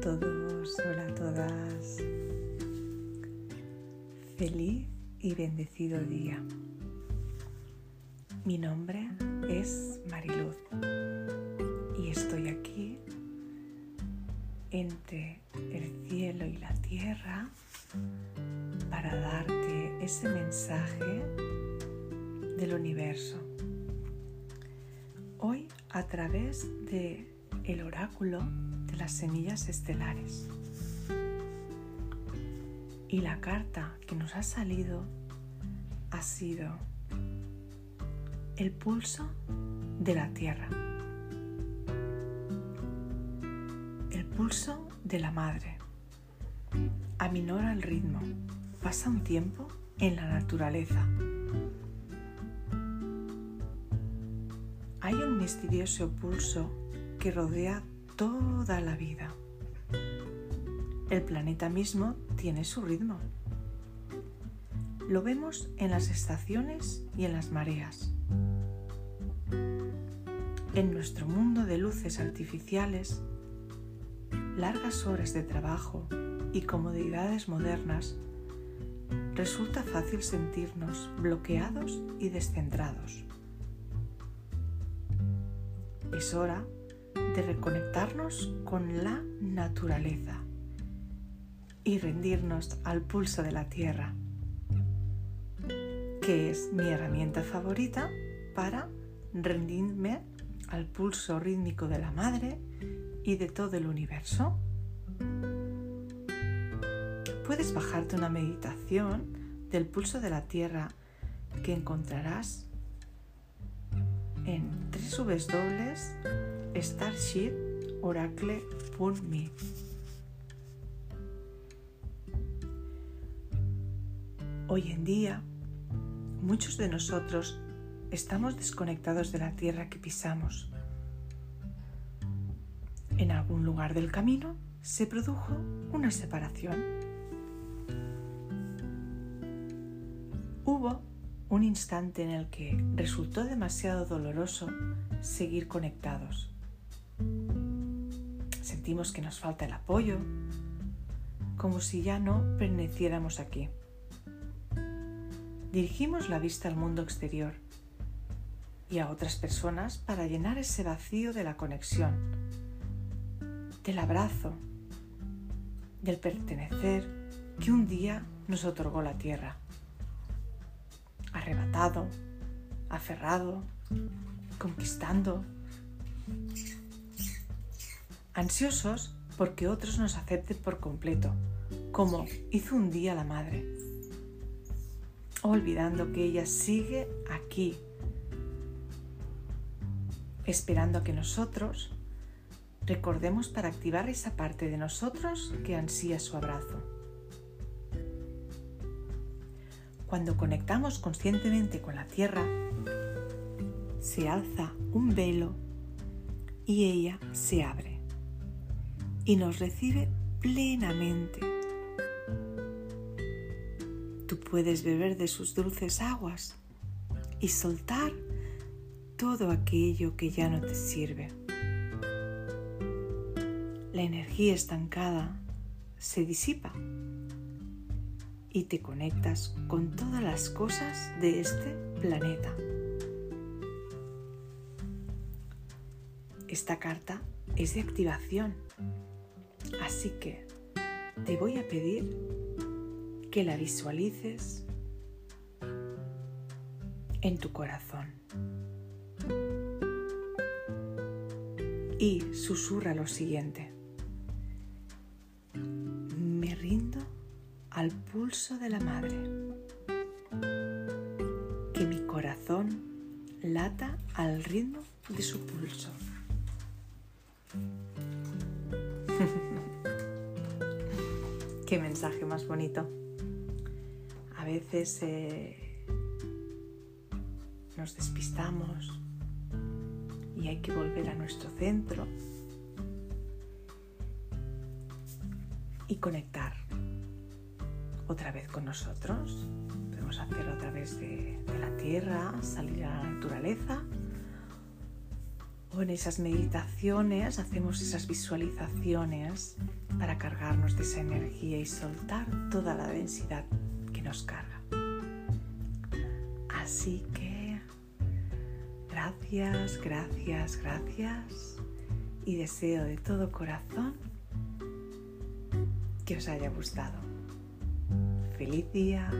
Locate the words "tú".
214.26-214.40